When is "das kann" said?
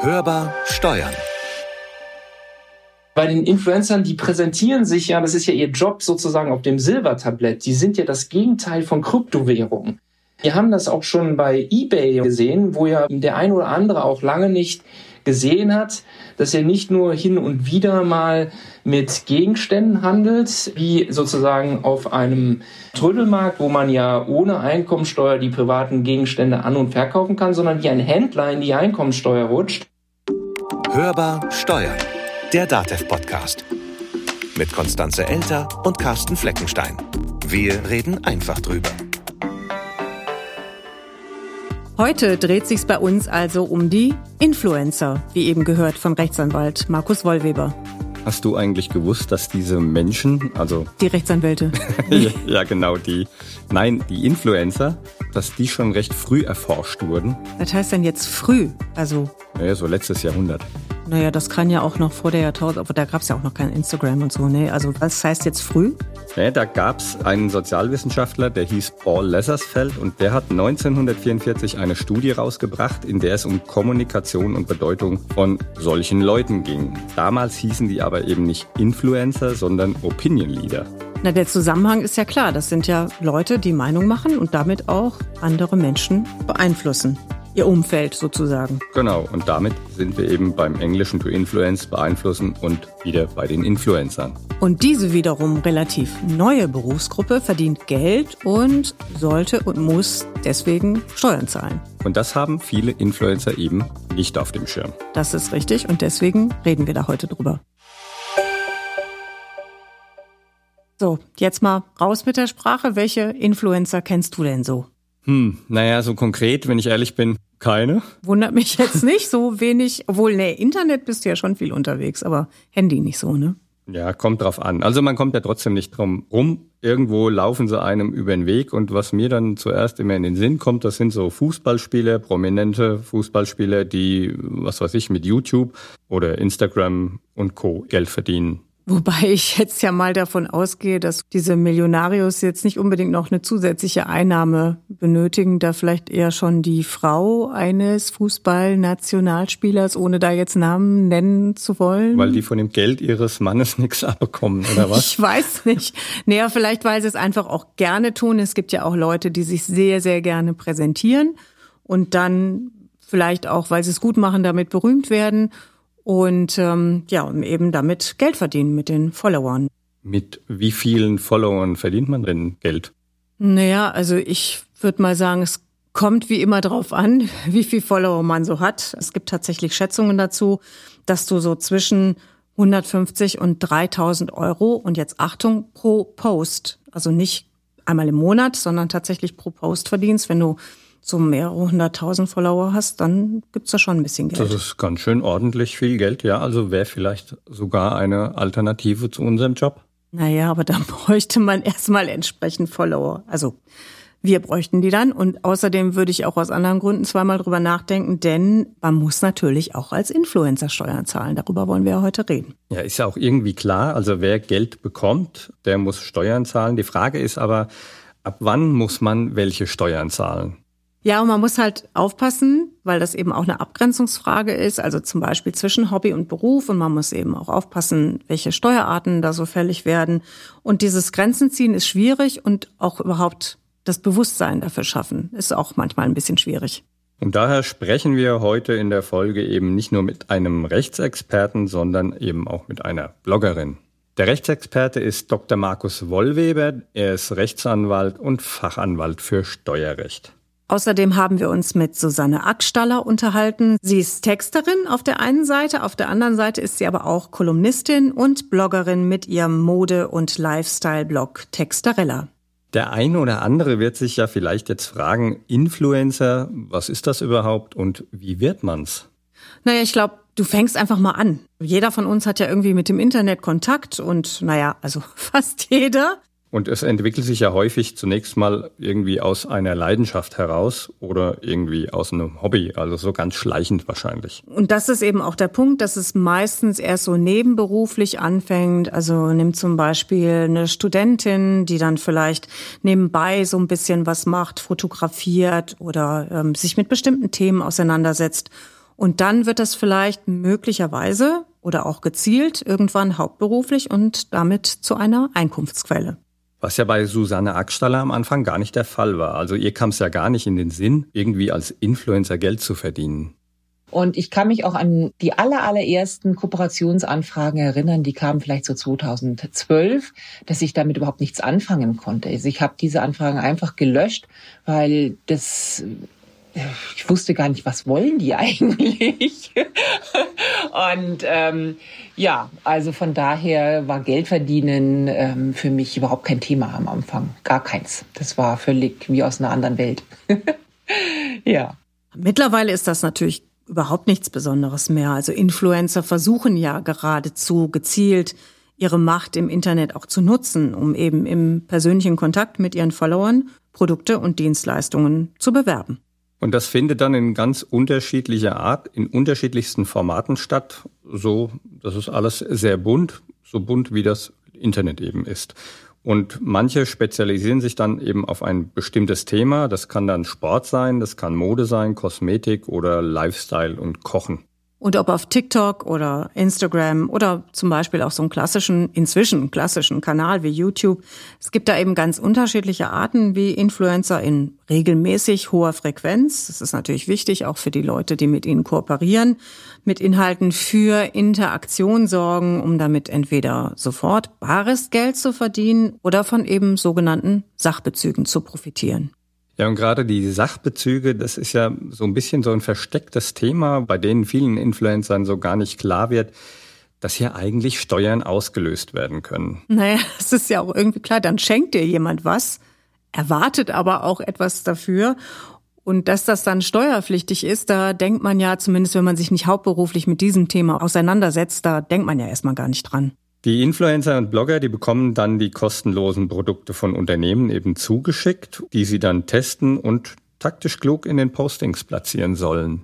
61.30-61.70, 369.68-370.06, 371.00-371.34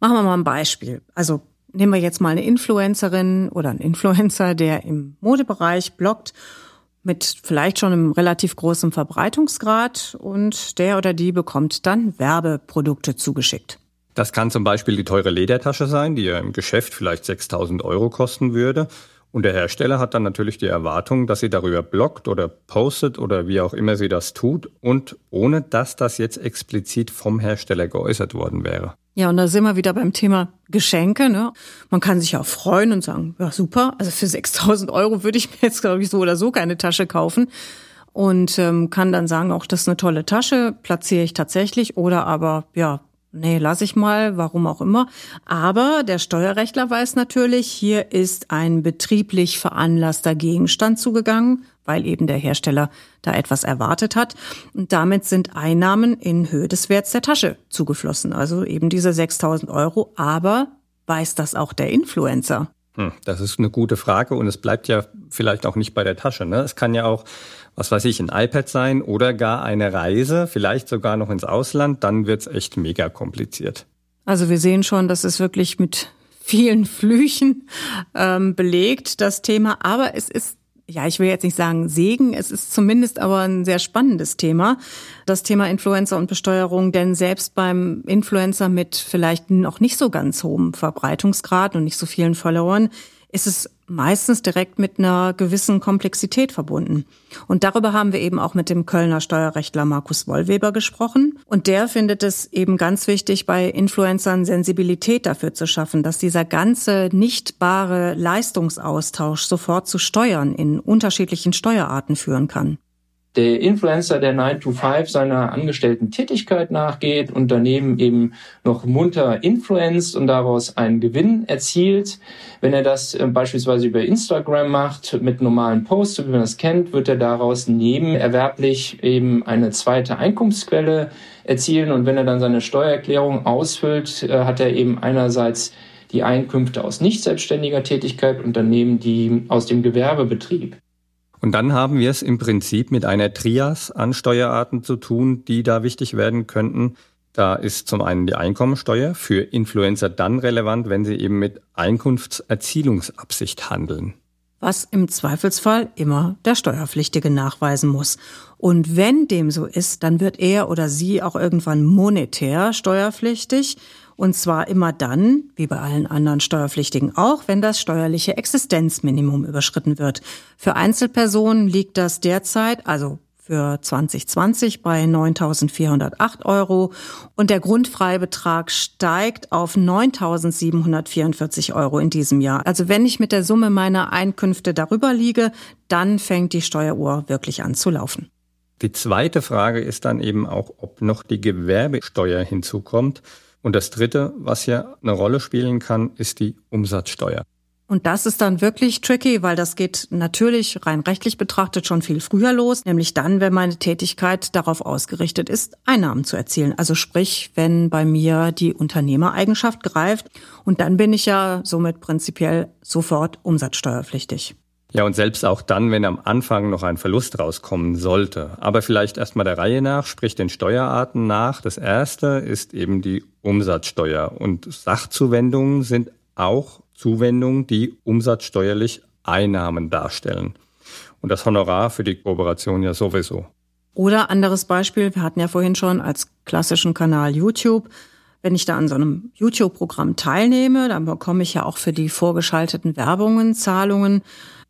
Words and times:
Machen 0.00 0.14
wir 0.14 0.22
mal 0.22 0.34
ein 0.34 0.44
Beispiel. 0.44 1.02
Also 1.14 1.42
nehmen 1.72 1.92
wir 1.92 2.00
jetzt 2.00 2.20
mal 2.20 2.30
eine 2.30 2.44
Influencerin 2.44 3.48
oder 3.48 3.70
einen 3.70 3.80
Influencer, 3.80 4.54
der 4.54 4.84
im 4.84 5.16
Modebereich 5.20 5.94
bloggt 5.94 6.32
mit 7.02 7.36
vielleicht 7.42 7.78
schon 7.78 7.92
einem 7.92 8.12
relativ 8.12 8.56
großen 8.56 8.90
Verbreitungsgrad 8.92 10.16
und 10.18 10.78
der 10.78 10.98
oder 10.98 11.14
die 11.14 11.32
bekommt 11.32 11.86
dann 11.86 12.18
Werbeprodukte 12.18 13.14
zugeschickt. 13.14 13.78
Das 14.14 14.32
kann 14.32 14.50
zum 14.50 14.64
Beispiel 14.64 14.96
die 14.96 15.04
teure 15.04 15.30
Ledertasche 15.30 15.86
sein, 15.86 16.16
die 16.16 16.22
ja 16.22 16.38
im 16.38 16.52
Geschäft 16.52 16.94
vielleicht 16.94 17.24
6000 17.24 17.84
Euro 17.84 18.10
kosten 18.10 18.54
würde. 18.54 18.88
Und 19.32 19.42
der 19.42 19.52
Hersteller 19.52 19.98
hat 19.98 20.14
dann 20.14 20.22
natürlich 20.22 20.56
die 20.58 20.66
Erwartung, 20.66 21.26
dass 21.26 21.40
sie 21.40 21.50
darüber 21.50 21.82
bloggt 21.82 22.26
oder 22.28 22.48
postet 22.48 23.18
oder 23.18 23.48
wie 23.48 23.60
auch 23.60 23.74
immer 23.74 23.96
sie 23.96 24.08
das 24.08 24.32
tut 24.32 24.70
und 24.80 25.16
ohne 25.30 25.60
dass 25.60 25.96
das 25.96 26.18
jetzt 26.18 26.38
explizit 26.38 27.10
vom 27.10 27.38
Hersteller 27.38 27.88
geäußert 27.88 28.34
worden 28.34 28.64
wäre. 28.64 28.94
Ja, 29.14 29.30
und 29.30 29.38
da 29.38 29.48
sind 29.48 29.64
wir 29.64 29.76
wieder 29.76 29.94
beim 29.94 30.12
Thema 30.12 30.52
Geschenke. 30.68 31.30
Ne? 31.30 31.52
Man 31.88 32.00
kann 32.00 32.20
sich 32.20 32.36
auch 32.36 32.44
freuen 32.44 32.92
und 32.92 33.02
sagen, 33.02 33.34
ja 33.38 33.50
super, 33.50 33.94
also 33.98 34.10
für 34.10 34.26
6000 34.26 34.90
Euro 34.90 35.24
würde 35.24 35.38
ich 35.38 35.50
mir 35.50 35.56
jetzt, 35.62 35.80
glaube 35.80 36.02
ich, 36.02 36.10
so 36.10 36.18
oder 36.18 36.36
so 36.36 36.50
keine 36.50 36.76
Tasche 36.76 37.06
kaufen. 37.06 37.48
Und 38.12 38.58
ähm, 38.58 38.88
kann 38.88 39.12
dann 39.12 39.26
sagen, 39.26 39.52
auch 39.52 39.66
das 39.66 39.82
ist 39.82 39.88
eine 39.88 39.98
tolle 39.98 40.24
Tasche, 40.24 40.74
platziere 40.82 41.22
ich 41.22 41.34
tatsächlich. 41.34 41.96
Oder 41.96 42.26
aber, 42.26 42.64
ja, 42.74 43.00
nee, 43.32 43.58
lass 43.58 43.80
ich 43.80 43.96
mal, 43.96 44.36
warum 44.36 44.66
auch 44.66 44.80
immer. 44.80 45.08
Aber 45.44 46.02
der 46.02 46.18
Steuerrechtler 46.18 46.88
weiß 46.90 47.16
natürlich, 47.16 47.66
hier 47.66 48.12
ist 48.12 48.50
ein 48.50 48.82
betrieblich 48.82 49.58
veranlasster 49.58 50.34
Gegenstand 50.34 50.98
zugegangen, 50.98 51.64
weil 51.84 52.06
eben 52.06 52.26
der 52.26 52.38
Hersteller 52.38 52.90
da 53.22 53.32
etwas 53.34 53.64
erwartet 53.64 54.16
hat. 54.16 54.34
Und 54.74 54.92
damit 54.92 55.24
sind 55.24 55.56
Einnahmen 55.56 56.14
in 56.14 56.50
Höhe 56.50 56.68
des 56.68 56.88
Werts 56.88 57.12
der 57.12 57.22
Tasche 57.22 57.56
zugeflossen. 57.68 58.32
Also 58.32 58.64
eben 58.64 58.90
diese 58.90 59.12
6000 59.12 59.70
Euro. 59.70 60.12
Aber 60.16 60.68
weiß 61.06 61.34
das 61.34 61.54
auch 61.54 61.72
der 61.72 61.90
Influencer? 61.90 62.70
Hm, 62.96 63.12
das 63.24 63.40
ist 63.40 63.58
eine 63.58 63.70
gute 63.70 63.96
Frage 63.96 64.34
und 64.34 64.46
es 64.46 64.56
bleibt 64.56 64.88
ja 64.88 65.04
vielleicht 65.28 65.66
auch 65.66 65.76
nicht 65.76 65.92
bei 65.92 66.02
der 66.02 66.16
Tasche. 66.16 66.46
Ne? 66.46 66.60
Es 66.60 66.76
kann 66.76 66.94
ja 66.94 67.04
auch 67.04 67.24
was 67.76 67.90
weiß 67.90 68.06
ich, 68.06 68.18
ein 68.20 68.30
iPad 68.32 68.68
sein 68.68 69.02
oder 69.02 69.34
gar 69.34 69.62
eine 69.62 69.92
Reise, 69.92 70.46
vielleicht 70.46 70.88
sogar 70.88 71.16
noch 71.16 71.30
ins 71.30 71.44
Ausland, 71.44 72.02
dann 72.02 72.26
wird's 72.26 72.46
echt 72.46 72.76
mega 72.78 73.10
kompliziert. 73.10 73.86
Also 74.24 74.48
wir 74.48 74.58
sehen 74.58 74.82
schon, 74.82 75.06
das 75.06 75.24
ist 75.24 75.38
wirklich 75.38 75.78
mit 75.78 76.08
vielen 76.40 76.84
Flüchen 76.86 77.68
ähm, 78.14 78.54
belegt, 78.54 79.20
das 79.20 79.42
Thema. 79.42 79.78
Aber 79.82 80.14
es 80.14 80.30
ist, 80.30 80.56
ja, 80.88 81.06
ich 81.06 81.20
will 81.20 81.28
jetzt 81.28 81.44
nicht 81.44 81.56
sagen 81.56 81.88
Segen, 81.88 82.32
es 82.32 82.50
ist 82.50 82.72
zumindest 82.72 83.18
aber 83.18 83.40
ein 83.40 83.64
sehr 83.64 83.78
spannendes 83.78 84.38
Thema, 84.38 84.78
das 85.26 85.42
Thema 85.42 85.68
Influencer 85.68 86.16
und 86.16 86.28
Besteuerung. 86.28 86.92
Denn 86.92 87.14
selbst 87.14 87.54
beim 87.54 88.02
Influencer 88.06 88.70
mit 88.70 88.96
vielleicht 88.96 89.50
noch 89.50 89.80
nicht 89.80 89.98
so 89.98 90.08
ganz 90.08 90.42
hohem 90.42 90.72
Verbreitungsgrad 90.72 91.76
und 91.76 91.84
nicht 91.84 91.98
so 91.98 92.06
vielen 92.06 92.34
Followern, 92.34 92.88
ist 93.36 93.46
es 93.46 93.70
meistens 93.86 94.40
direkt 94.40 94.78
mit 94.78 94.98
einer 94.98 95.34
gewissen 95.34 95.78
Komplexität 95.78 96.52
verbunden. 96.52 97.04
Und 97.46 97.64
darüber 97.64 97.92
haben 97.92 98.14
wir 98.14 98.20
eben 98.20 98.38
auch 98.38 98.54
mit 98.54 98.70
dem 98.70 98.86
Kölner 98.86 99.20
Steuerrechtler 99.20 99.84
Markus 99.84 100.26
Wollweber 100.26 100.72
gesprochen. 100.72 101.38
Und 101.44 101.66
der 101.66 101.86
findet 101.86 102.22
es 102.22 102.50
eben 102.50 102.78
ganz 102.78 103.06
wichtig, 103.06 103.44
bei 103.44 103.68
Influencern 103.68 104.46
Sensibilität 104.46 105.26
dafür 105.26 105.52
zu 105.52 105.66
schaffen, 105.66 106.02
dass 106.02 106.16
dieser 106.16 106.46
ganze 106.46 107.10
nicht 107.12 107.58
bare 107.58 108.14
Leistungsaustausch 108.14 109.42
sofort 109.42 109.86
zu 109.86 109.98
Steuern 109.98 110.54
in 110.54 110.80
unterschiedlichen 110.80 111.52
Steuerarten 111.52 112.16
führen 112.16 112.48
kann 112.48 112.78
der 113.36 113.60
Influencer, 113.60 114.18
der 114.18 114.32
9 114.32 114.60
to 114.60 114.72
5 114.72 115.08
seiner 115.10 115.52
angestellten 115.52 116.10
Tätigkeit 116.10 116.70
nachgeht 116.70 117.30
und 117.30 117.50
daneben 117.50 117.98
eben 117.98 118.32
noch 118.64 118.84
munter 118.84 119.42
influenzt 119.44 120.16
und 120.16 120.26
daraus 120.26 120.76
einen 120.76 121.00
Gewinn 121.00 121.46
erzielt. 121.46 122.18
Wenn 122.60 122.72
er 122.72 122.82
das 122.82 123.14
äh, 123.14 123.26
beispielsweise 123.26 123.86
über 123.86 124.02
Instagram 124.02 124.70
macht, 124.70 125.20
mit 125.20 125.42
normalen 125.42 125.84
Posts, 125.84 126.26
wie 126.26 126.30
man 126.30 126.40
das 126.40 126.56
kennt, 126.56 126.92
wird 126.92 127.08
er 127.08 127.16
daraus 127.16 127.68
nebenerwerblich 127.68 129.02
eben 129.02 129.46
eine 129.46 129.70
zweite 129.70 130.18
Einkunftsquelle 130.18 131.10
erzielen. 131.44 131.92
Und 131.92 132.06
wenn 132.06 132.16
er 132.16 132.24
dann 132.24 132.40
seine 132.40 132.60
Steuererklärung 132.60 133.46
ausfüllt, 133.46 134.22
äh, 134.22 134.44
hat 134.44 134.60
er 134.60 134.72
eben 134.72 134.98
einerseits 134.98 135.72
die 136.12 136.22
Einkünfte 136.22 136.84
aus 136.84 137.00
nicht 137.00 137.22
selbstständiger 137.22 137.82
Tätigkeit 137.82 138.42
und 138.42 138.56
daneben 138.56 138.98
die 139.00 139.44
aus 139.48 139.66
dem 139.66 139.82
Gewerbebetrieb. 139.82 140.76
Und 141.46 141.52
dann 141.52 141.72
haben 141.72 142.00
wir 142.00 142.10
es 142.10 142.22
im 142.22 142.38
Prinzip 142.38 142.90
mit 142.90 143.04
einer 143.04 143.32
Trias 143.32 143.92
an 143.92 144.14
Steuerarten 144.14 144.82
zu 144.82 144.96
tun, 144.96 145.44
die 145.44 145.62
da 145.62 145.84
wichtig 145.84 146.16
werden 146.16 146.48
könnten. 146.48 146.96
Da 147.32 147.54
ist 147.54 147.86
zum 147.86 148.02
einen 148.02 148.26
die 148.26 148.34
Einkommensteuer 148.34 149.14
für 149.14 149.42
Influencer 149.42 150.08
dann 150.08 150.40
relevant, 150.40 150.88
wenn 150.88 151.04
sie 151.04 151.14
eben 151.14 151.38
mit 151.38 151.60
Einkunftserzielungsabsicht 151.74 153.70
handeln. 153.70 154.14
Was 154.58 154.88
im 154.90 155.06
Zweifelsfall 155.06 155.88
immer 155.94 156.34
der 156.44 156.56
Steuerpflichtige 156.56 157.30
nachweisen 157.30 157.90
muss. 157.90 158.16
Und 158.56 158.96
wenn 158.96 159.28
dem 159.28 159.52
so 159.52 159.66
ist, 159.66 160.02
dann 160.02 160.18
wird 160.18 160.40
er 160.40 160.68
oder 160.68 160.88
sie 160.88 161.22
auch 161.22 161.36
irgendwann 161.36 161.84
monetär 161.84 162.72
steuerpflichtig 162.72 163.76
Und 164.16 164.34
zwar 164.34 164.68
immer 164.68 164.92
dann, 164.92 165.44
wie 165.56 165.66
bei 165.66 165.78
allen 165.78 166.06
anderen 166.06 166.40
Steuerpflichtigen 166.40 167.16
auch, 167.16 167.44
wenn 167.46 167.60
das 167.60 167.80
steuerliche 167.80 168.36
Existenzminimum 168.36 169.44
überschritten 169.44 169.98
wird. 169.98 170.22
Für 170.56 170.74
Einzelpersonen 170.74 171.68
liegt 171.68 171.98
das 171.98 172.20
derzeit, 172.20 172.86
also 172.86 173.18
für 173.46 173.78
2020 173.80 174.82
bei 174.82 175.04
9.408 175.04 176.44
Euro 176.44 176.92
und 177.36 177.48
der 177.48 177.60
Grundfreibetrag 177.60 178.72
steigt 178.72 179.52
auf 179.52 179.76
9.744 179.76 181.72
Euro 181.72 182.00
in 182.00 182.10
diesem 182.10 182.40
Jahr. 182.40 182.66
Also 182.66 182.88
wenn 182.88 183.06
ich 183.06 183.20
mit 183.20 183.30
der 183.30 183.44
Summe 183.44 183.70
meiner 183.70 184.12
Einkünfte 184.12 184.74
darüber 184.74 185.14
liege, 185.14 185.52
dann 185.86 186.18
fängt 186.18 186.54
die 186.54 186.62
Steueruhr 186.62 187.24
wirklich 187.28 187.62
an 187.62 187.74
zu 187.74 187.90
laufen. 187.90 188.30
Die 188.82 188.90
zweite 188.90 189.42
Frage 189.42 189.80
ist 189.80 190.04
dann 190.04 190.20
eben 190.20 190.46
auch, 190.46 190.72
ob 190.78 191.00
noch 191.00 191.22
die 191.22 191.40
Gewerbesteuer 191.40 192.42
hinzukommt. 192.42 193.22
Und 193.62 193.74
das 193.74 193.90
dritte, 193.90 194.32
was 194.38 194.62
hier 194.62 194.96
eine 195.02 195.12
Rolle 195.12 195.40
spielen 195.40 195.78
kann, 195.80 196.12
ist 196.16 196.40
die 196.40 196.56
Umsatzsteuer. 196.70 197.42
Und 197.88 198.04
das 198.04 198.26
ist 198.26 198.40
dann 198.40 198.60
wirklich 198.60 199.00
tricky, 199.00 199.42
weil 199.42 199.54
das 199.54 199.76
geht 199.76 200.08
natürlich 200.10 200.84
rein 200.84 201.00
rechtlich 201.00 201.38
betrachtet 201.38 201.86
schon 201.86 202.02
viel 202.02 202.20
früher 202.20 202.52
los, 202.52 202.84
nämlich 202.84 203.14
dann, 203.14 203.40
wenn 203.40 203.52
meine 203.52 203.76
Tätigkeit 203.76 204.56
darauf 204.56 204.80
ausgerichtet 204.80 205.48
ist, 205.48 205.76
Einnahmen 205.84 206.24
zu 206.24 206.36
erzielen. 206.36 206.74
Also 206.76 206.96
sprich, 206.96 207.52
wenn 207.54 207.88
bei 207.88 208.04
mir 208.04 208.50
die 208.50 208.74
Unternehmereigenschaft 208.74 209.84
greift 209.84 210.30
und 210.64 210.80
dann 210.80 210.96
bin 210.96 211.12
ich 211.12 211.26
ja 211.26 211.60
somit 211.62 212.00
prinzipiell 212.00 212.72
sofort 212.82 213.38
umsatzsteuerpflichtig. 213.44 214.56
Ja, 214.96 215.04
und 215.04 215.14
selbst 215.14 215.44
auch 215.44 215.60
dann, 215.60 215.90
wenn 215.90 216.06
am 216.06 216.18
Anfang 216.24 216.70
noch 216.70 216.82
ein 216.82 216.96
Verlust 216.96 217.38
rauskommen 217.38 217.96
sollte. 217.96 218.52
Aber 218.60 218.80
vielleicht 218.80 219.18
erstmal 219.18 219.44
der 219.44 219.58
Reihe 219.58 219.82
nach, 219.82 220.06
sprich 220.06 220.36
den 220.36 220.48
Steuerarten 220.48 221.26
nach. 221.26 221.60
Das 221.60 221.76
erste 221.76 222.38
ist 222.38 222.72
eben 222.72 223.02
die 223.02 223.22
Umsatzsteuer. 223.42 224.32
Und 224.38 224.72
Sachzuwendungen 224.72 225.82
sind 225.82 226.12
auch 226.34 226.80
Zuwendungen, 226.94 227.66
die 227.66 227.98
umsatzsteuerlich 228.04 229.02
Einnahmen 229.22 229.90
darstellen. 229.90 230.54
Und 231.20 231.28
das 231.28 231.44
Honorar 231.44 231.90
für 231.90 232.02
die 232.02 232.14
Kooperation 232.14 232.82
ja 232.82 232.94
sowieso. 232.94 233.44
Oder 233.92 234.30
anderes 234.30 234.64
Beispiel, 234.64 235.14
wir 235.14 235.20
hatten 235.20 235.40
ja 235.40 235.48
vorhin 235.48 235.74
schon 235.74 236.00
als 236.00 236.28
klassischen 236.46 236.94
Kanal 236.94 237.36
YouTube. 237.36 237.90
Wenn 238.40 238.54
ich 238.54 238.64
da 238.64 238.78
an 238.78 238.88
so 238.88 238.94
einem 238.94 239.30
YouTube-Programm 239.34 240.16
teilnehme, 240.16 240.88
dann 240.88 241.04
bekomme 241.04 241.42
ich 241.42 241.52
ja 241.52 241.64
auch 241.64 241.76
für 241.76 241.92
die 241.92 242.08
vorgeschalteten 242.08 242.96
Werbungen 242.96 243.54
Zahlungen. 243.54 244.22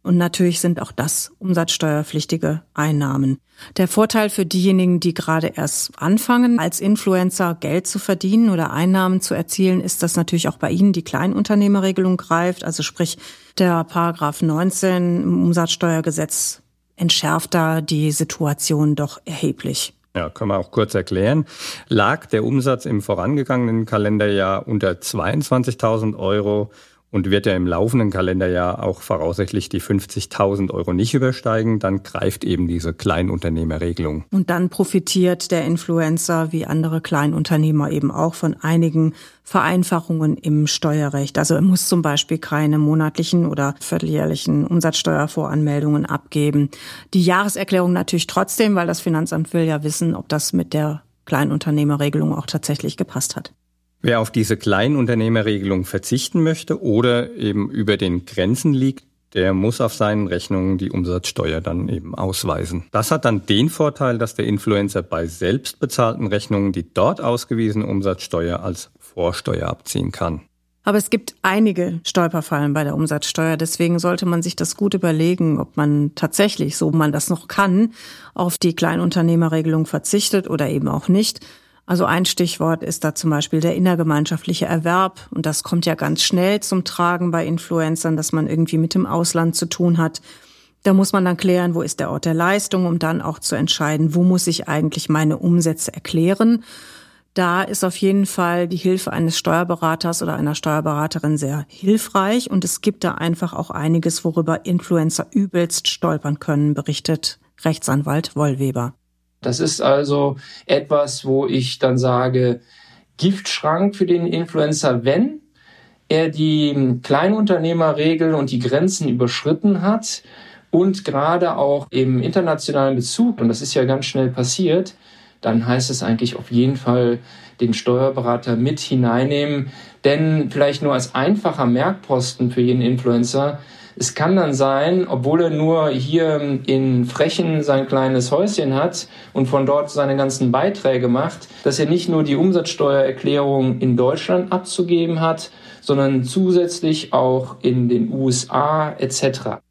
Und 0.06 0.18
natürlich 0.18 0.60
sind 0.60 0.80
auch 0.80 0.92
das 0.92 1.32
umsatzsteuerpflichtige 1.40 2.62
Einnahmen. 2.74 3.38
Der 3.76 3.88
Vorteil 3.88 4.30
für 4.30 4.46
diejenigen, 4.46 5.00
die 5.00 5.14
gerade 5.14 5.48
erst 5.48 6.00
anfangen, 6.00 6.60
als 6.60 6.78
Influencer 6.78 7.56
Geld 7.58 7.88
zu 7.88 7.98
verdienen 7.98 8.50
oder 8.50 8.72
Einnahmen 8.72 9.20
zu 9.20 9.34
erzielen, 9.34 9.80
ist, 9.80 10.04
dass 10.04 10.14
natürlich 10.14 10.48
auch 10.48 10.58
bei 10.58 10.70
Ihnen 10.70 10.92
die 10.92 11.02
Kleinunternehmerregelung 11.02 12.18
greift. 12.18 12.62
Also 12.62 12.84
sprich, 12.84 13.18
der 13.58 13.82
Paragraph 13.82 14.42
19 14.42 15.24
im 15.24 15.42
Umsatzsteuergesetz 15.42 16.62
entschärft 16.94 17.54
da 17.54 17.80
die 17.80 18.12
Situation 18.12 18.94
doch 18.94 19.20
erheblich. 19.24 19.92
Ja, 20.14 20.30
können 20.30 20.52
wir 20.52 20.58
auch 20.58 20.70
kurz 20.70 20.94
erklären. 20.94 21.46
Lag 21.88 22.26
der 22.26 22.44
Umsatz 22.44 22.86
im 22.86 23.02
vorangegangenen 23.02 23.86
Kalenderjahr 23.86 24.68
unter 24.68 24.92
22.000 24.92 26.16
Euro, 26.16 26.70
und 27.16 27.30
wird 27.30 27.46
er 27.46 27.56
im 27.56 27.66
laufenden 27.66 28.10
Kalenderjahr 28.10 28.82
auch 28.82 29.00
voraussichtlich 29.00 29.70
die 29.70 29.80
50.000 29.80 30.70
Euro 30.70 30.92
nicht 30.92 31.14
übersteigen, 31.14 31.78
dann 31.78 32.02
greift 32.02 32.44
eben 32.44 32.68
diese 32.68 32.92
Kleinunternehmerregelung. 32.92 34.26
Und 34.30 34.50
dann 34.50 34.68
profitiert 34.68 35.50
der 35.50 35.64
Influencer 35.64 36.52
wie 36.52 36.66
andere 36.66 37.00
Kleinunternehmer 37.00 37.90
eben 37.90 38.10
auch 38.10 38.34
von 38.34 38.54
einigen 38.60 39.14
Vereinfachungen 39.44 40.36
im 40.36 40.66
Steuerrecht. 40.66 41.38
Also 41.38 41.54
er 41.54 41.62
muss 41.62 41.88
zum 41.88 42.02
Beispiel 42.02 42.36
keine 42.36 42.76
monatlichen 42.76 43.46
oder 43.46 43.76
vierteljährlichen 43.80 44.66
Umsatzsteuervoranmeldungen 44.66 46.04
abgeben. 46.04 46.68
Die 47.14 47.24
Jahreserklärung 47.24 47.94
natürlich 47.94 48.26
trotzdem, 48.26 48.74
weil 48.74 48.86
das 48.86 49.00
Finanzamt 49.00 49.54
will 49.54 49.64
ja 49.64 49.82
wissen, 49.82 50.14
ob 50.14 50.28
das 50.28 50.52
mit 50.52 50.74
der 50.74 51.00
Kleinunternehmerregelung 51.24 52.34
auch 52.34 52.44
tatsächlich 52.44 52.98
gepasst 52.98 53.36
hat. 53.36 53.54
Wer 54.02 54.20
auf 54.20 54.30
diese 54.30 54.56
Kleinunternehmerregelung 54.56 55.84
verzichten 55.84 56.42
möchte 56.42 56.82
oder 56.82 57.34
eben 57.34 57.70
über 57.70 57.96
den 57.96 58.26
Grenzen 58.26 58.72
liegt, 58.72 59.04
der 59.34 59.52
muss 59.52 59.80
auf 59.80 59.94
seinen 59.94 60.28
Rechnungen 60.28 60.78
die 60.78 60.90
Umsatzsteuer 60.90 61.60
dann 61.60 61.88
eben 61.88 62.14
ausweisen. 62.14 62.84
Das 62.90 63.10
hat 63.10 63.24
dann 63.24 63.44
den 63.46 63.68
Vorteil, 63.68 64.18
dass 64.18 64.34
der 64.34 64.46
Influencer 64.46 65.02
bei 65.02 65.26
selbst 65.26 65.80
bezahlten 65.80 66.26
Rechnungen 66.28 66.72
die 66.72 66.92
dort 66.92 67.20
ausgewiesene 67.20 67.86
Umsatzsteuer 67.86 68.60
als 68.60 68.90
Vorsteuer 68.98 69.68
abziehen 69.68 70.12
kann. 70.12 70.42
Aber 70.84 70.98
es 70.98 71.10
gibt 71.10 71.34
einige 71.42 72.00
Stolperfallen 72.04 72.72
bei 72.72 72.84
der 72.84 72.94
Umsatzsteuer. 72.94 73.56
Deswegen 73.56 73.98
sollte 73.98 74.24
man 74.24 74.40
sich 74.40 74.54
das 74.54 74.76
gut 74.76 74.94
überlegen, 74.94 75.58
ob 75.58 75.76
man 75.76 76.12
tatsächlich, 76.14 76.76
so 76.76 76.92
man 76.92 77.10
das 77.10 77.28
noch 77.28 77.48
kann, 77.48 77.92
auf 78.34 78.56
die 78.56 78.76
Kleinunternehmerregelung 78.76 79.86
verzichtet 79.86 80.48
oder 80.48 80.70
eben 80.70 80.86
auch 80.86 81.08
nicht. 81.08 81.40
Also 81.86 82.04
ein 82.04 82.24
Stichwort 82.24 82.82
ist 82.82 83.04
da 83.04 83.14
zum 83.14 83.30
Beispiel 83.30 83.60
der 83.60 83.76
innergemeinschaftliche 83.76 84.66
Erwerb. 84.66 85.28
Und 85.30 85.46
das 85.46 85.62
kommt 85.62 85.86
ja 85.86 85.94
ganz 85.94 86.22
schnell 86.22 86.60
zum 86.60 86.82
Tragen 86.82 87.30
bei 87.30 87.46
Influencern, 87.46 88.16
dass 88.16 88.32
man 88.32 88.48
irgendwie 88.48 88.78
mit 88.78 88.94
dem 88.94 89.06
Ausland 89.06 89.54
zu 89.54 89.66
tun 89.66 89.98
hat. 89.98 90.20
Da 90.82 90.92
muss 90.92 91.12
man 91.12 91.24
dann 91.24 91.36
klären, 91.36 91.74
wo 91.74 91.82
ist 91.82 92.00
der 92.00 92.10
Ort 92.10 92.24
der 92.24 92.34
Leistung, 92.34 92.86
um 92.86 92.98
dann 92.98 93.22
auch 93.22 93.38
zu 93.38 93.54
entscheiden, 93.54 94.14
wo 94.14 94.24
muss 94.24 94.46
ich 94.48 94.68
eigentlich 94.68 95.08
meine 95.08 95.38
Umsätze 95.38 95.94
erklären. 95.94 96.64
Da 97.34 97.62
ist 97.62 97.84
auf 97.84 97.96
jeden 97.98 98.26
Fall 98.26 98.66
die 98.66 98.76
Hilfe 98.76 99.12
eines 99.12 99.38
Steuerberaters 99.38 100.22
oder 100.22 100.34
einer 100.34 100.54
Steuerberaterin 100.54 101.36
sehr 101.38 101.66
hilfreich. 101.68 102.50
Und 102.50 102.64
es 102.64 102.80
gibt 102.80 103.04
da 103.04 103.12
einfach 103.12 103.52
auch 103.52 103.70
einiges, 103.70 104.24
worüber 104.24 104.64
Influencer 104.64 105.26
übelst 105.30 105.88
stolpern 105.88 106.40
können, 106.40 106.74
berichtet 106.74 107.38
Rechtsanwalt 107.62 108.34
Wollweber. 108.34 108.94
Das 109.46 109.60
ist 109.60 109.80
also 109.80 110.36
etwas, 110.66 111.24
wo 111.24 111.46
ich 111.46 111.78
dann 111.78 111.98
sage, 111.98 112.60
Giftschrank 113.16 113.94
für 113.94 114.04
den 114.04 114.26
Influencer, 114.26 115.04
wenn 115.04 115.40
er 116.08 116.30
die 116.30 116.98
Kleinunternehmerregeln 117.04 118.34
und 118.34 118.50
die 118.50 118.58
Grenzen 118.58 119.08
überschritten 119.08 119.82
hat 119.82 120.22
und 120.72 121.04
gerade 121.04 121.56
auch 121.56 121.86
im 121.90 122.20
internationalen 122.20 122.96
Bezug, 122.96 123.40
und 123.40 123.46
das 123.46 123.62
ist 123.62 123.74
ja 123.74 123.84
ganz 123.84 124.06
schnell 124.06 124.30
passiert, 124.30 124.94
dann 125.42 125.64
heißt 125.64 125.90
es 125.90 126.02
eigentlich 126.02 126.34
auf 126.34 126.50
jeden 126.50 126.74
Fall 126.74 127.20
den 127.60 127.72
Steuerberater 127.72 128.56
mit 128.56 128.80
hineinnehmen. 128.80 129.70
Denn 130.04 130.50
vielleicht 130.50 130.82
nur 130.82 130.92
als 130.92 131.14
einfacher 131.14 131.66
Merkposten 131.66 132.50
für 132.50 132.62
jeden 132.62 132.82
Influencer, 132.82 133.60
es 133.98 134.14
kann 134.14 134.36
dann 134.36 134.52
sein, 134.52 135.08
obwohl 135.08 135.42
er 135.42 135.50
nur 135.50 135.88
hier 135.88 136.60
in 136.66 137.06
Frechen 137.06 137.62
sein 137.62 137.88
kleines 137.88 138.30
Häuschen 138.30 138.74
hat 138.74 139.08
und 139.32 139.46
von 139.46 139.64
dort 139.64 139.90
seine 139.90 140.16
ganzen 140.16 140.52
Beiträge 140.52 141.08
macht, 141.08 141.48
dass 141.64 141.78
er 141.78 141.86
nicht 141.86 142.08
nur 142.08 142.22
die 142.22 142.36
Umsatzsteuererklärung 142.36 143.78
in 143.80 143.96
Deutschland 143.96 144.52
abzugeben 144.52 145.20
hat, 145.20 145.50
sondern 145.80 146.24
zusätzlich 146.24 147.14
auch 147.14 147.56
in 147.62 147.88
den 147.88 148.12
USA 148.12 148.94
etc. 148.98 149.62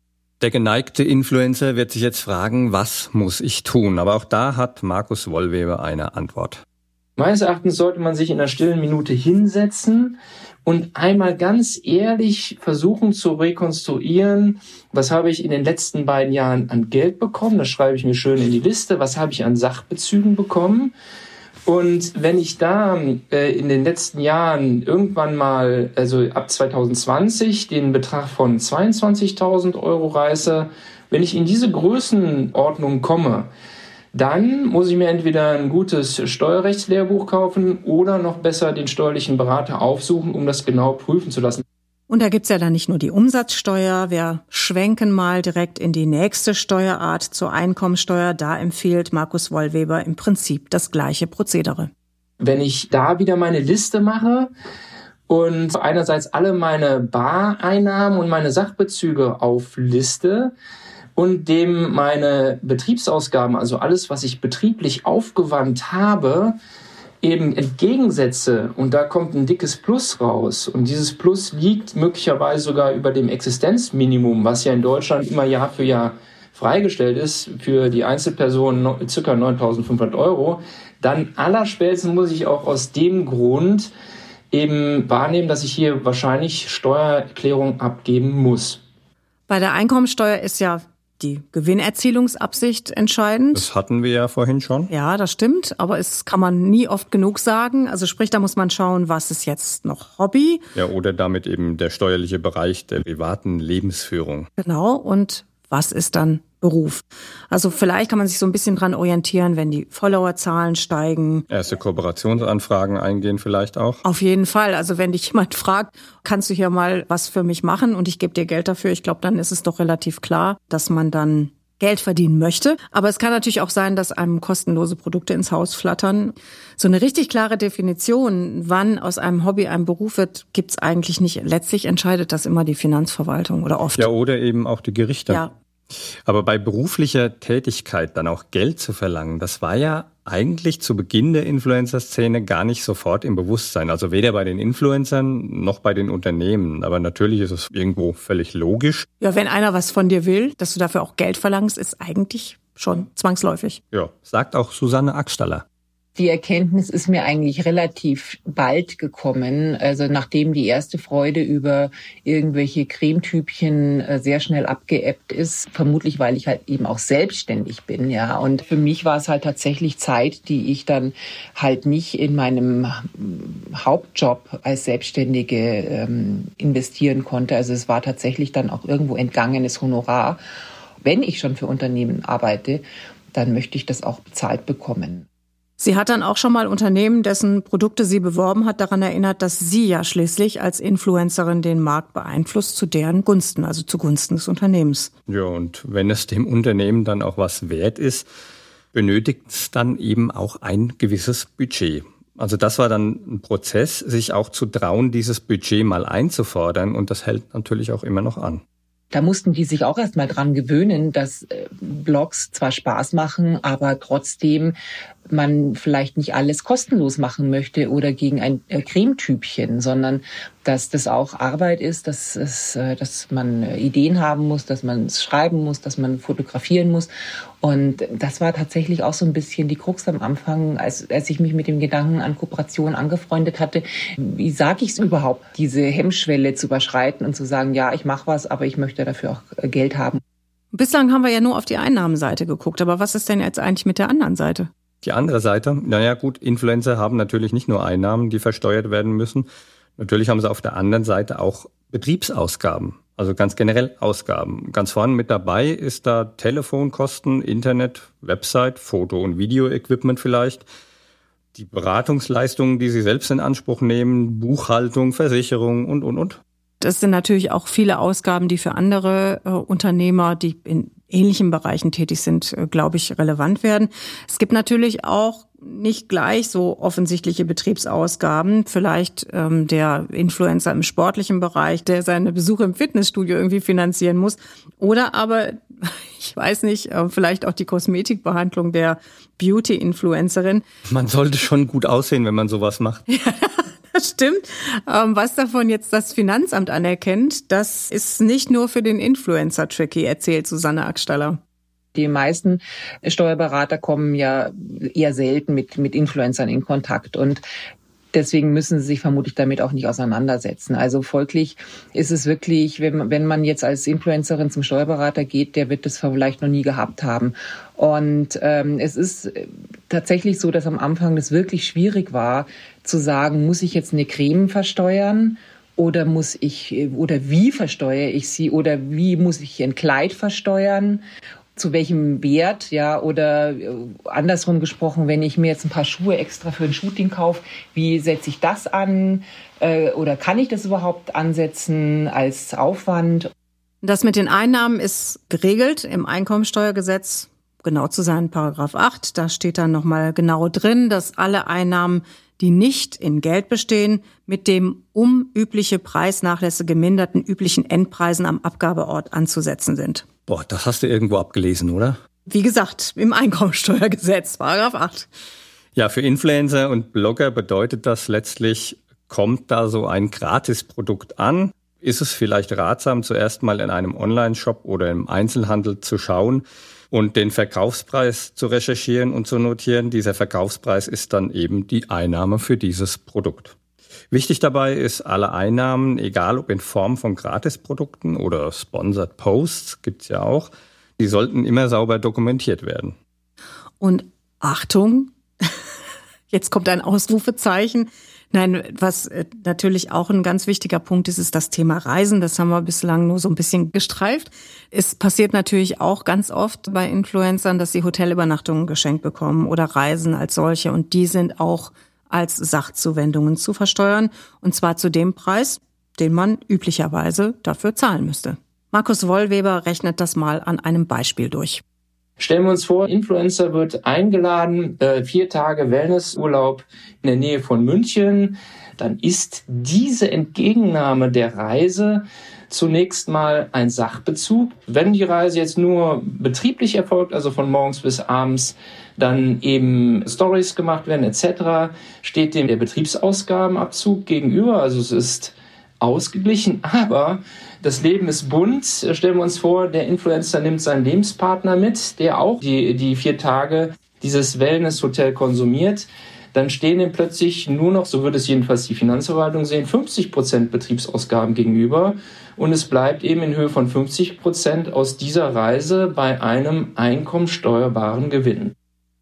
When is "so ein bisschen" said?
108.40-108.76, 229.14-229.68, 403.20-403.72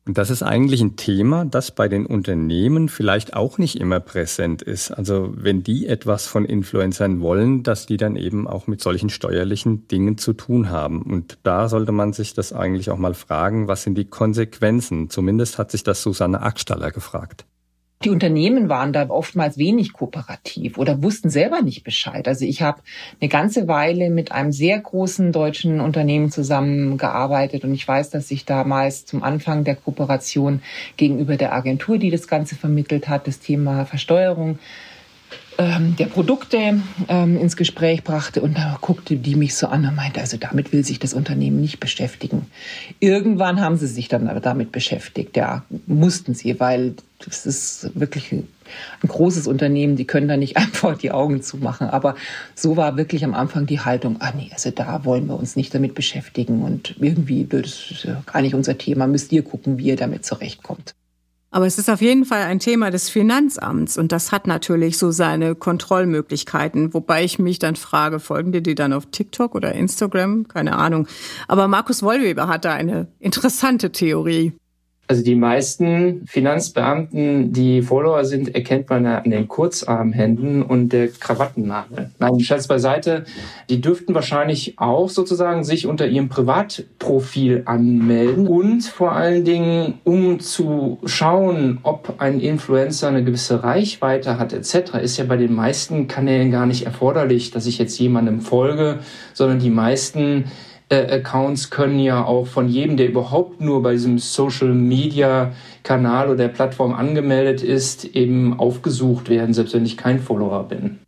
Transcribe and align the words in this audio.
Und 0.06 0.18
das 0.18 0.30
ist 0.30 0.44
eigentlich 0.44 0.82
ein 0.82 0.98
Thema, 0.98 1.46
das 1.46 1.72
bei 1.72 1.88
den 1.88 2.06
Unternehmen 2.06 2.89
vielleicht 2.89 3.36
auch 3.36 3.58
nicht 3.58 3.80
immer 3.80 4.02
präsent 4.02 4.62
ist. 4.62 4.92
Also 4.92 5.34
wenn 5.34 5.63
die 5.63 5.88
etwas 5.88 6.28
von 6.28 6.44
Influencern 6.44 7.22
wollen, 7.22 7.63
dass 7.63 7.86
die 7.86 7.96
dann 7.96 8.18
eben 8.18 8.46
auch 8.46 8.68
mit 8.68 8.82
solchen 8.82 9.10
steuerlichen 9.10 9.88
Dingen 9.88 10.18
zu 10.18 10.34
tun 10.34 10.70
haben. 10.70 11.04
Und 11.04 11.38
da 11.44 11.70
sollte 11.70 11.94
man 11.94 12.12
sich 12.12 12.34
das 12.34 12.52
eigentlich 12.52 12.89
auch 12.89 12.98
mal 12.98 13.13
fragen, 13.13 13.70
was 13.70 13.84
sind 13.84 13.98
die 13.98 14.10
Konsequenzen? 14.10 15.10
Zumindest 15.10 15.58
hat 15.58 15.72
sich 15.72 15.84
das 15.84 16.02
Susanne 16.02 16.42
Ackstaller 16.42 16.92
gefragt. 16.92 17.46
Die 18.04 18.10
Unternehmen 18.10 18.68
waren 18.68 18.92
da 18.92 19.10
oftmals 19.10 19.58
wenig 19.58 19.94
kooperativ 19.94 20.78
oder 20.78 21.02
wussten 21.02 21.30
selber 21.30 21.62
nicht 21.62 21.84
Bescheid. 21.84 22.28
Also 22.28 22.44
ich 22.44 22.62
habe 22.62 22.82
eine 23.22 23.30
ganze 23.30 23.68
Weile 23.68 24.10
mit 24.10 24.32
einem 24.32 24.52
sehr 24.52 24.78
großen 24.80 25.32
deutschen 25.32 25.80
Unternehmen 25.80 26.30
zusammengearbeitet 26.30 27.63
und 27.63 27.74
ich 27.74 27.88
weiß, 27.88 28.10
dass 28.10 28.30
ich 28.32 28.46
damals 28.46 29.06
zum 29.06 29.24
Anfang 29.24 29.63
der 29.63 29.76
Kooperation 29.76 30.62
gegenüber 30.98 31.38
der 31.38 31.54
Agentur, 31.54 31.98
die 31.98 32.12
das 32.12 32.28
Ganze 32.28 32.56
vermittelt 32.56 33.08
hat, 33.08 33.28
das 33.28 33.39
Thema 33.39 33.86
Versteuerung 33.86 34.60
ähm, 35.58 35.96
der 35.98 36.06
Produkte 36.06 36.82
ähm, 37.08 37.38
ins 37.38 37.56
Gespräch 37.56 38.04
brachte 38.04 38.42
und 38.42 38.58
da 38.58 38.78
guckte 38.82 39.16
die 39.16 39.36
mich 39.36 39.56
so 39.56 39.68
an 39.68 39.86
und 39.86 39.96
meinte, 39.96 40.20
also 40.20 40.38
damit 40.38 40.74
will 40.74 40.84
sich 40.84 41.00
das 41.00 41.13
Unternehmen 41.13 41.62
nicht 41.62 41.80
beschäftigen. 41.80 42.48
Irgendwann 43.00 43.62
haben 43.62 43.78
sie 43.78 43.88
sich 43.88 44.08
dann 44.08 44.28
aber 44.28 44.39
damit 44.39 44.72
beschäftigt, 44.72 45.38
ja, 45.38 45.63
mussten 45.86 46.34
sie, 46.34 46.60
weil 46.60 46.96
das 47.26 47.46
ist 47.46 47.92
wirklich 47.94 48.32
ein, 48.32 48.48
großes 49.06 49.48
Unternehmen, 49.48 49.96
die 49.96 50.06
können 50.06 50.28
da 50.28 50.38
nicht 50.38 50.58
einfach 50.58 50.98
die 50.98 51.12
Augen 51.12 51.42
zumachen. 51.42 51.90
Aber 51.90 52.16
so 52.56 52.78
war 52.78 52.98
wirklich 52.98 53.24
am 53.24 53.34
Anfang 53.34 53.66
die 53.66 53.80
Haltung, 53.80 54.18
ah 54.20 54.32
nee, 54.36 54.50
also 54.54 54.72
da 54.72 55.06
wollen 55.06 55.28
wir 55.28 55.38
uns 55.38 55.56
nicht 55.56 55.74
damit 55.74 55.96
beschäftigen 55.96 56.64
und 56.64 56.96
irgendwie, 57.00 57.46
das 57.46 57.92
ist 57.92 58.08
gar 58.26 58.42
nicht 58.42 58.56
unser 58.56 58.78
Thema, 58.78 59.08
müsst 59.08 59.32
ihr 59.32 59.44
gucken, 59.44 59.78
wie 59.78 59.88
ihr 59.88 59.96
damit 59.96 60.26
zurechtkommt. 60.26 60.96
Aber 61.54 61.68
es 61.68 61.78
ist 61.78 61.88
auf 61.88 62.02
jeden 62.02 62.26
Fall 62.26 62.42
ein 62.46 62.58
Thema 62.58 62.90
des 62.90 63.10
Finanzamts 63.10 64.00
und 64.00 64.12
das 64.12 64.32
hat 64.32 64.48
natürlich 64.48 64.98
so 64.98 65.12
seine 65.12 65.54
Kontrollmöglichkeiten, 65.54 66.96
wobei 66.96 67.24
ich 67.24 67.38
mich 67.38 67.60
dann 67.60 67.76
frage, 67.76 68.20
folgen 68.20 68.52
dir 68.52 68.62
die 68.62 68.74
dann 68.74 68.92
auf 68.92 69.06
TikTok 69.12 69.54
oder 69.54 69.72
Instagram? 69.74 70.48
Keine 70.48 70.76
Ahnung. 70.76 71.08
Aber 71.48 71.68
Markus 71.68 72.02
Wollweber 72.02 72.48
hat 72.48 72.66
da 72.66 72.74
eine 72.74 73.08
interessante 73.20 73.92
Theorie. 73.92 74.54
Also 75.06 75.22
die 75.22 75.36
meisten 75.36 76.26
Finanzbeamten, 76.26 77.52
die 77.52 77.82
Follower 77.82 78.24
sind, 78.24 78.56
erkennt 78.56 78.89
man 78.89 79.04
ja 79.04 79.18
an 79.18 79.32
den 79.32 79.50
Kurzarmhänden 79.50 80.63
und 80.63 80.94
der 80.94 81.10
Krawattennadel. 81.10 82.12
Nein, 82.20 82.39
Scherz 82.39 82.68
beiseite. 82.68 83.26
Die 83.70 83.82
dürften 83.82 84.16
wahrscheinlich 84.16 84.80
auch 84.80 85.10
sozusagen 85.10 85.66
sich 85.66 85.88
unter 85.88 86.08
ihrem 86.08 86.30
Privatprofil 86.30 87.63
anmelden 87.66 88.48
und 88.48 88.86
vor 88.86 89.12
allen 89.12 89.44
Dingen, 89.44 89.96
um 90.06 90.39
zu 90.39 91.00
schauen, 91.04 91.80
ob 91.84 92.16
ein 92.20 92.39
Influencer 92.39 93.10
eine 93.10 93.26
gewisse 93.26 93.62
Reichweite 93.62 94.39
hat 94.39 94.54
etc., 94.54 94.96
ist 95.02 95.18
ja 95.18 95.26
bei 95.26 95.36
den 95.36 95.54
meisten 95.54 96.08
Kanälen 96.08 96.50
gar 96.50 96.66
nicht 96.66 96.86
erforderlich, 96.86 97.52
dass 97.52 97.66
ich 97.66 97.78
jetzt 97.78 98.00
jemandem 98.00 98.39
folge, 98.39 99.00
sondern 99.34 99.60
die 99.60 99.70
meisten 99.70 100.46
Accounts 100.94 101.70
können 101.70 102.00
ja 102.00 102.24
auch 102.24 102.48
von 102.48 102.68
jedem, 102.70 102.98
der 102.98 103.10
überhaupt 103.10 103.62
nur 103.62 103.82
bei 103.82 103.94
diesem 103.94 104.20
Social 104.20 104.74
Media 104.74 105.54
Kanal 105.84 106.30
oder 106.30 106.48
Plattform 106.48 106.94
angemeldet 106.94 107.62
ist, 107.62 108.06
eben 108.06 108.60
aufgesucht 108.60 109.30
werden, 109.30 109.54
selbst 109.54 109.74
wenn 109.74 109.86
ich 109.86 109.98
kein 109.98 110.20
Follower 110.20 110.64
bin. 110.68 111.00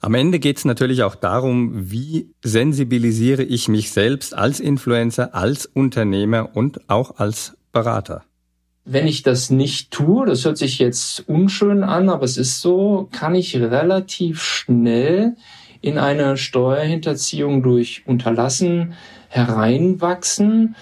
Am 0.00 0.14
Ende 0.14 0.40
geht 0.40 0.56
es 0.56 0.64
natürlich 0.64 1.04
auch 1.04 1.14
darum, 1.14 1.90
wie 1.92 2.30
sensibilisiere 2.42 3.44
ich 3.44 3.68
mich 3.68 3.92
selbst 3.92 4.34
als 4.34 4.58
Influencer, 4.58 5.34
als 5.34 5.66
Unternehmer 5.66 6.50
und 6.54 6.90
auch 6.90 7.18
als 7.18 7.56
Berater. 7.70 8.24
Wenn 8.84 9.06
ich 9.06 9.22
das 9.22 9.50
nicht 9.50 9.92
tue, 9.92 10.26
das 10.26 10.44
hört 10.44 10.58
sich 10.58 10.80
jetzt 10.80 11.28
unschön 11.28 11.84
an, 11.84 12.08
aber 12.08 12.24
es 12.24 12.36
ist 12.36 12.60
so, 12.60 13.08
kann 13.12 13.36
ich 13.36 13.54
relativ 13.56 14.42
schnell 14.42 15.36
in 15.82 15.98
eine 15.98 16.36
Steuerhinterziehung 16.36 17.62
durch 17.62 18.02
Unterlassen 18.06 18.94
hereinwachsen. 19.32 20.76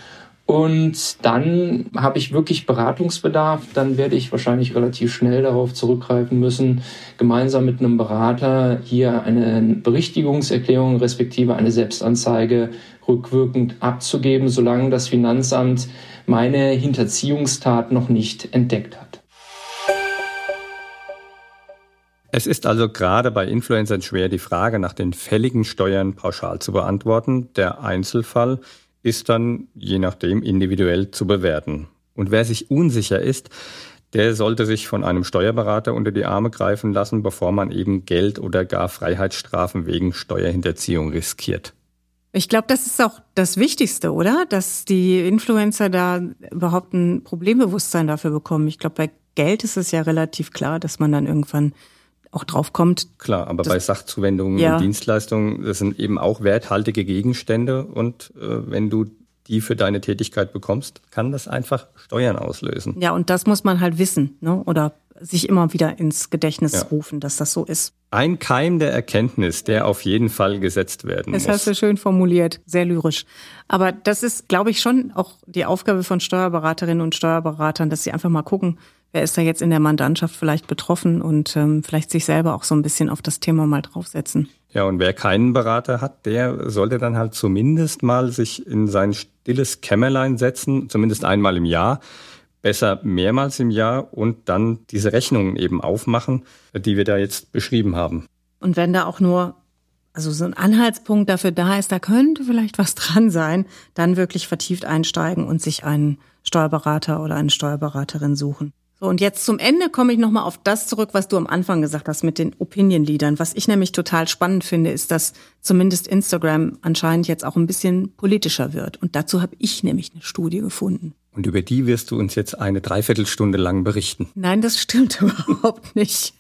Und 0.45 1.25
dann 1.25 1.87
habe 1.97 2.19
ich 2.19 2.33
wirklich 2.33 2.67
Beratungsbedarf. 2.67 3.63
Dann 3.73 3.97
werde 3.97 4.17
ich 4.17 4.33
wahrscheinlich 4.33 4.75
relativ 4.75 5.15
schnell 5.15 5.43
darauf 5.43 5.73
zurückgreifen 5.73 6.41
müssen, 6.41 6.83
gemeinsam 7.19 7.65
mit 7.65 7.79
einem 7.79 7.97
Berater 7.97 8.81
hier 8.83 9.23
eine 9.23 9.77
Berichtigungserklärung 9.77 10.97
respektive 10.97 11.55
eine 11.55 11.71
Selbstanzeige 11.71 12.71
rückwirkend 13.07 13.77
abzugeben, 13.79 14.49
solange 14.49 14.91
das 14.91 15.07
Finanzamt 15.07 15.89
meine 16.27 16.71
Hinterziehungstat 16.71 17.93
noch 17.93 18.09
nicht 18.09 18.53
entdeckt 18.53 19.01
hat. 19.01 19.10
Es 22.33 22.47
ist 22.47 22.67
also 22.67 22.89
gerade 22.89 23.31
bei 23.31 23.47
Influencern 23.47 24.03
schwer, 24.03 24.29
die 24.29 24.39
Frage 24.39 24.79
nach 24.79 24.93
den 24.93 25.13
fälligen 25.13 25.65
Steuern 25.65 26.15
pauschal 26.15 26.61
zu 26.61 26.73
beantworten. 26.73 27.53
Der 27.55 27.83
Einzelfall 27.83 28.61
ist 29.03 29.29
dann 29.29 29.69
je 29.75 29.99
nachdem 29.99 30.43
individuell 30.43 31.11
zu 31.11 31.27
bewerten. 31.27 31.89
Und 32.15 32.31
wer 32.31 32.45
sich 32.45 32.71
unsicher 32.71 33.21
ist, 33.21 33.51
der 34.13 34.35
sollte 34.35 34.67
sich 34.67 34.89
von 34.89 35.05
einem 35.05 35.25
Steuerberater 35.25 35.95
unter 35.95 36.13
die 36.13 36.25
Arme 36.25 36.51
greifen 36.51 36.93
lassen, 36.93 37.23
bevor 37.23 37.53
man 37.53 37.71
eben 37.71 38.05
Geld 38.05 38.39
oder 38.39 38.65
gar 38.65 38.89
Freiheitsstrafen 38.89 39.87
wegen 39.87 40.13
Steuerhinterziehung 40.13 41.11
riskiert. 41.11 41.75
Ich 42.33 42.49
glaube, 42.49 42.67
das 42.69 42.87
ist 42.87 43.01
auch 43.03 43.21
das 43.35 43.57
Wichtigste, 43.57 44.13
oder? 44.13 44.45
Dass 44.49 44.85
die 44.85 45.27
Influencer 45.27 45.89
da 45.89 46.21
überhaupt 46.51 46.93
ein 46.93 47.25
Problembewusstsein 47.25 48.07
dafür 48.07 48.31
bekommen. 48.31 48.69
Ich 48.69 48.79
glaube, 48.79 48.95
bei 48.97 49.11
Geld 49.35 49.65
ist 49.65 49.77
es 49.77 49.91
ja 49.91 50.03
relativ 50.03 50.53
klar, 50.53 50.79
dass 50.79 50.99
man 50.99 51.11
dann 51.13 51.27
irgendwann 51.27 51.73
auch 52.33 52.45
drauf 52.45 52.73
kommt. 52.73 53.09
Klar, 53.19 53.49
aber 53.49 53.65
bei 53.65 53.79
Sachzuwendungen 53.79 54.59
ja. 54.59 54.77
und 54.77 54.83
Dienstleistungen, 54.83 55.65
das 55.65 55.79
sind 55.79 55.99
eben 55.99 56.19
auch 56.19 56.43
werthaltige 56.43 57.05
Gegenstände 57.05 57.85
und 57.85 58.33
äh, 58.37 58.71
wenn 58.71 58.91
du 58.91 59.07
die 59.47 59.61
für 59.61 59.75
deine 59.75 60.01
Tätigkeit 60.01 60.53
bekommst, 60.53 61.03
kann 61.11 61.33
das 61.33 61.49
einfach 61.49 61.89
Steuern 61.97 62.37
auslösen. 62.37 62.95
Ja, 63.01 63.11
und 63.13 63.31
das 63.31 63.47
muss 63.47 63.65
man 63.65 63.81
halt 63.81 63.99
wissen, 63.99 64.37
ne? 64.41 64.63
Oder 64.65 64.95
sich 65.21 65.49
immer 65.49 65.73
wieder 65.73 65.99
ins 65.99 66.31
Gedächtnis 66.31 66.73
ja. 66.73 66.83
rufen, 66.83 67.21
dass 67.21 67.37
das 67.37 67.53
so 67.53 67.65
ist. 67.65 67.93
Ein 68.11 68.39
Keim 68.39 68.79
der 68.79 68.93
Erkenntnis, 68.93 69.65
der 69.65 69.87
auf 69.87 70.03
jeden 70.03 70.31
Fall 70.31 70.59
gesetzt 70.59 71.05
werden 71.05 71.33
das 71.33 71.43
muss. 71.43 71.47
Das 71.47 71.57
hast 71.57 71.67
du 71.67 71.75
schön 71.75 71.97
formuliert, 71.97 72.61
sehr 72.65 72.85
lyrisch. 72.85 73.27
Aber 73.69 73.93
das 73.93 74.23
ist, 74.23 74.49
glaube 74.49 74.71
ich, 74.71 74.81
schon 74.81 75.13
auch 75.15 75.35
die 75.47 75.65
Aufgabe 75.65 76.05
von 76.05 76.21
Steuerberaterinnen 76.21 77.03
und 77.03 77.15
Steuerberatern, 77.15 77.91
dass 77.91 78.03
sie 78.03 78.13
einfach 78.13 78.31
mal 78.31 78.43
gucken, 78.43 78.79
wer 79.13 79.23
ist 79.23 79.37
da 79.37 79.43
jetzt 79.43 79.63
in 79.63 79.71
der 79.71 79.81
Mandantschaft 79.81 80.35
vielleicht 80.35 80.67
betroffen 80.67 81.23
und 81.23 81.57
ähm, 81.57 81.83
vielleicht 81.83 82.11
sich 82.11 82.25
selber 82.25 82.55
auch 82.55 82.65
so 82.65 82.75
ein 82.75 82.83
bisschen 82.83 83.09
auf 83.11 83.23
das 83.23 83.41
Thema 83.41 83.67
mal 83.67 83.83
draufsetzen. 83.83 84.49
Ja, 84.73 84.85
und 84.85 85.01
wer 85.01 85.13
keinen 85.13 85.53
Berater 85.53 86.01
hat, 86.01 86.27
der 86.27 86.71
sollte 86.71 86.99
dann 86.99 87.17
halt 87.17 87.35
zumindest 87.35 88.03
mal 88.03 88.31
sich 88.31 88.67
in 88.67 88.87
sein 88.87 89.15
stilles 89.15 89.81
Kämmerlein 89.81 90.39
setzen, 90.39 90.89
zumindest 90.89 91.25
einmal 91.25 91.57
im 91.57 91.65
Jahr, 91.65 92.01
besser 92.63 93.01
mehrmals 93.03 93.59
im 93.59 93.71
Jahr 93.71 94.13
und 94.13 94.49
dann 94.49 94.81
diese 94.91 95.13
Rechnungen 95.13 95.57
eben 95.57 95.81
aufmachen, 95.81 96.45
die 96.75 96.97
wir 96.97 97.05
da 97.05 97.17
jetzt 97.17 97.53
beschrieben 97.53 97.97
haben. 97.97 98.27
Und 98.61 98.77
wenn 98.77 98.93
da 98.93 99.07
auch 99.07 99.19
nur 99.19 99.57
also 100.13 100.33
so 100.33 100.45
ein 100.45 100.55
Anhaltspunkt 100.55 101.31
dafür 101.31 101.53
da 101.53 101.79
ist, 101.79 101.93
da 101.93 101.99
könnte 101.99 102.45
vielleicht 102.45 102.79
was 102.79 102.95
dran 102.95 103.31
sein, 103.31 103.67
dann 103.95 104.17
wirklich 104.17 104.49
vertieft 104.49 104.85
einsteigen 104.85 105.47
und 105.47 105.63
sich 105.63 105.85
einen 105.85 106.19
Steuerberater 106.43 107.23
oder 107.23 107.37
eine 107.37 107.51
Steuerberaterin 107.51 108.37
suchen. 108.37 108.73
So, 109.01 109.09
und 109.09 109.21
jetzt 109.23 109.47
zum 109.47 109.59
Ende 109.59 109.89
komme 109.89 110.13
ich 110.13 110.19
nochmal 110.19 110.45
auf 110.45 110.59
das 110.63 110.87
zurück, 110.87 111.11
was 111.13 111.27
du 111.27 111.39
am 111.39 111.47
Anfang 111.47 111.81
gesagt 111.81 112.07
hast 112.07 112.23
mit 112.23 112.39
den 112.39 112.55
Opinion-Liedern. 112.59 113.39
Was 113.39 113.55
ich 113.55 113.67
nämlich 113.67 113.93
total 113.93 114.29
spannend 114.29 114.63
finde, 114.63 114.91
ist, 114.91 115.11
dass 115.11 115.33
zumindest 115.63 116.07
Instagram 116.07 116.77
anscheinend 116.83 117.27
jetzt 117.27 117.45
auch 117.45 117.57
ein 117.57 117.67
bisschen 117.67 118.13
politischer 118.17 118.75
wird. 118.75 119.01
Und 119.01 119.17
dazu 119.17 119.41
habe 119.41 119.57
ich 119.59 119.83
nämlich 119.83 120.13
eine 120.13 120.23
Studie 120.23 120.61
gefunden. 120.61 121.15
Und 121.33 121.47
über 121.47 121.63
die 121.63 121.87
wirst 121.87 122.11
du 122.11 122.19
uns 122.19 122.35
jetzt 122.35 122.59
eine 122.59 122.83
Dreiviertelstunde 122.83 123.57
lang 123.57 123.85
berichten. 123.85 124.29
Nein, 124.35 124.61
das 124.61 124.79
stimmt 124.79 125.19
überhaupt 125.23 125.97
nicht. 125.97 126.35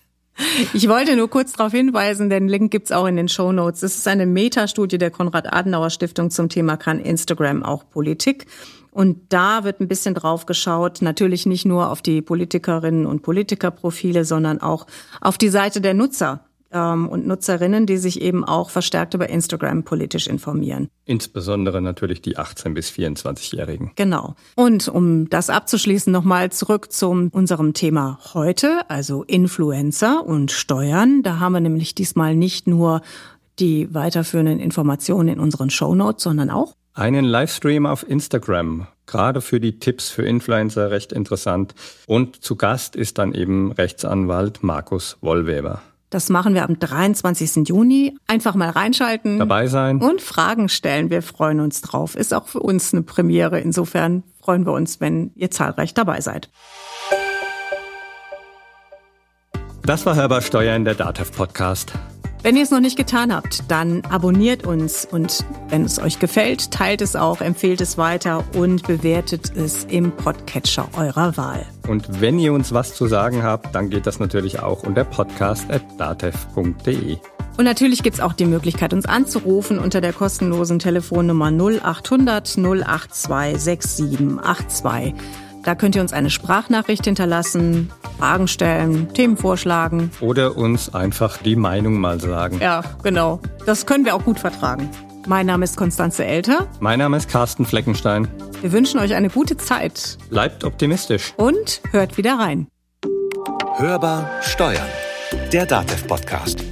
Ich 0.73 0.89
wollte 0.89 1.17
nur 1.17 1.29
kurz 1.29 1.53
darauf 1.53 1.73
hinweisen, 1.73 2.31
den 2.31 2.49
Link 2.49 2.71
gibt's 2.71 2.93
auch 2.93 3.07
in 3.07 3.17
den 3.17 3.29
Show 3.29 3.53
Notes. 3.53 3.83
Es 3.83 3.97
ist 3.97 4.09
eine 4.09 4.27
Metastudie 4.27 4.99
der 4.99 5.11
Konrad-Adenauer-Stiftung 5.11 6.31
zum 6.31 6.49
Thema 6.49 6.77
Kann 6.77 7.01
Instagram 7.01 7.63
auch 7.63 7.89
Politik? 7.89 8.47
Und 8.91 9.19
da 9.29 9.65
wird 9.65 9.81
ein 9.81 9.89
bisschen 9.89 10.15
drauf 10.15 10.47
geschaut, 10.47 11.01
natürlich 11.01 11.47
nicht 11.47 11.65
nur 11.65 11.91
auf 11.91 12.03
die 12.03 12.23
Politikerinnen 12.23 13.07
und 13.07 13.23
Politikerprofile, 13.23 14.25
sondern 14.25 14.61
auch 14.61 14.87
auf 15.21 15.39
die 15.39 15.49
Seite 15.49 15.81
der 15.81 15.95
Nutzer 15.95 16.45
und 16.73 17.27
Nutzerinnen, 17.27 17.87
die 17.87 17.97
sich 17.97 18.21
eben 18.21 18.45
auch 18.45 18.71
verstärkt 18.71 19.15
über 19.15 19.29
Instagram 19.29 19.83
politisch 19.83 20.29
informieren. 20.29 20.89
Insbesondere 21.05 21.83
natürlich 21.83 22.23
die 22.23 22.39
18- 22.39 22.75
bis 22.75 22.91
24-Jährigen. 22.91 23.91
Genau. 23.97 24.37
Und 24.55 24.89
um 24.89 25.29
das 25.29 25.51
abzuschließen, 25.51 26.13
nochmal 26.13 26.53
zurück 26.53 26.93
zu 26.93 27.29
unserem 27.33 27.75
Thema 27.75 28.21
heute, 28.35 28.83
also 28.89 29.25
Influencer 29.25 30.25
und 30.25 30.53
Steuern. 30.53 31.23
Da 31.25 31.41
haben 31.41 31.53
wir 31.53 31.61
nämlich 31.61 31.97
diesmal 31.97 32.37
nicht 32.37 32.69
nur 32.69 33.03
die 33.59 33.93
weiterführenden 33.93 34.61
Informationen 34.61 35.29
in 35.29 35.41
unseren 35.41 35.71
Show 35.71 35.95
Notes, 35.95 36.23
sondern 36.23 36.51
auch 36.51 36.75
einen 36.93 37.25
Livestream 37.25 37.87
auf 37.87 38.09
Instagram, 38.09 38.87
gerade 39.07 39.41
für 39.41 39.61
die 39.61 39.79
Tipps 39.79 40.11
für 40.11 40.23
Influencer 40.23 40.91
recht 40.91 41.13
interessant. 41.13 41.75
Und 42.07 42.43
zu 42.43 42.57
Gast 42.57 42.97
ist 42.97 43.19
dann 43.19 43.33
eben 43.33 43.73
Rechtsanwalt 43.73 44.63
Markus 44.63 45.17
Wollweber. 45.21 45.83
Das 46.11 46.29
machen 46.29 46.55
wir 46.55 46.65
am 46.65 46.77
23. 46.77 47.69
Juni. 47.69 48.17
Einfach 48.27 48.57
mal 48.57 48.71
reinschalten. 48.71 49.39
Dabei 49.39 49.69
sein. 49.69 50.03
Und 50.03 50.21
Fragen 50.21 50.69
stellen. 50.69 51.09
Wir 51.09 51.23
freuen 51.23 51.61
uns 51.61 51.83
drauf. 51.83 52.17
Ist 52.17 52.35
auch 52.35 52.49
für 52.49 52.59
uns 52.59 52.93
eine 52.93 53.03
Premiere. 53.03 53.61
Insofern 53.61 54.25
freuen 54.43 54.67
wir 54.67 54.73
uns, 54.73 55.01
wenn 55.01 55.31
ihr 55.37 55.53
zahlreich 55.53 55.95
dabei 55.95 56.21
seid. 56.21 56.51
Das 59.83 60.05
war 60.05 60.17
Hörbar 60.17 60.43
Steuern, 60.43 60.85
der 60.85 60.95
DATEV 60.95 61.31
Podcast. 61.31 61.93
Wenn 62.43 62.57
ihr 62.57 62.63
es 62.63 62.71
noch 62.71 62.81
nicht 62.81 62.97
getan 62.97 63.35
habt, 63.35 63.71
dann 63.71 64.03
abonniert 64.07 64.67
uns 64.67 65.05
und 65.05 65.45
wenn 65.69 65.85
es 65.85 65.99
euch 65.99 66.19
gefällt, 66.19 66.71
teilt 66.71 67.03
es 67.03 67.15
auch, 67.15 67.41
empfehlt 67.41 67.81
es 67.81 67.99
weiter 67.99 68.45
und 68.57 68.87
bewertet 68.87 69.53
es 69.55 69.85
im 69.85 70.11
Podcatcher 70.11 70.89
eurer 70.97 71.37
Wahl. 71.37 71.67
Und 71.91 72.21
wenn 72.21 72.39
ihr 72.39 72.53
uns 72.53 72.73
was 72.73 72.95
zu 72.95 73.09
sagen 73.09 73.43
habt, 73.43 73.75
dann 73.75 73.91
geht 73.91 74.07
das 74.07 74.21
natürlich 74.21 74.61
auch 74.61 74.85
unter 74.85 75.03
podcast.datev.de. 75.03 77.17
Und 77.59 77.65
natürlich 77.65 78.05
gibt 78.05 78.15
es 78.15 78.23
auch 78.23 78.33
die 78.33 78.45
Möglichkeit, 78.45 78.93
uns 78.93 79.07
anzurufen 79.07 79.81
unter 79.81 80.01
der 80.01 80.13
kostenlosen 80.13 80.79
Telefonnummer 80.79 81.51
0800 81.51 82.57
082 82.57 83.61
6782. 83.61 85.15
Da 85.65 85.75
könnt 85.75 85.97
ihr 85.97 86.03
uns 86.03 86.13
eine 86.13 86.31
Sprachnachricht 86.31 87.07
hinterlassen, 87.07 87.91
Fragen 88.19 88.47
stellen, 88.47 89.13
Themen 89.13 89.37
vorschlagen. 89.37 90.13
Oder 90.21 90.57
uns 90.57 90.95
einfach 90.95 91.39
die 91.39 91.57
Meinung 91.57 91.99
mal 91.99 92.21
sagen. 92.21 92.61
Ja, 92.61 92.85
genau. 93.03 93.41
Das 93.67 93.85
können 93.85 94.05
wir 94.05 94.15
auch 94.15 94.25
gut 94.25 94.39
vertragen. 94.39 94.89
Mein 95.27 95.47
Name 95.47 95.65
ist 95.65 95.77
Konstanze 95.77 96.25
Elter. 96.25 96.67
Mein 96.81 96.99
Name 96.99 97.17
ist 97.17 97.29
Carsten 97.29 97.65
Fleckenstein. 97.67 98.29
Wir 98.63 98.73
wünschen 98.73 98.99
euch 99.01 99.15
eine 99.15 99.29
gute 99.29 99.57
Zeit. 99.57 100.19
Bleibt 100.31 100.65
optimistisch. 100.65 101.33
Und 101.37 101.81
hört 101.91 102.17
wieder 102.17 102.39
rein. 102.39 102.69
Hörbar 103.77 104.29
Steuern. 104.43 104.89
Der 105.53 105.67
Datev-Podcast. 105.67 106.65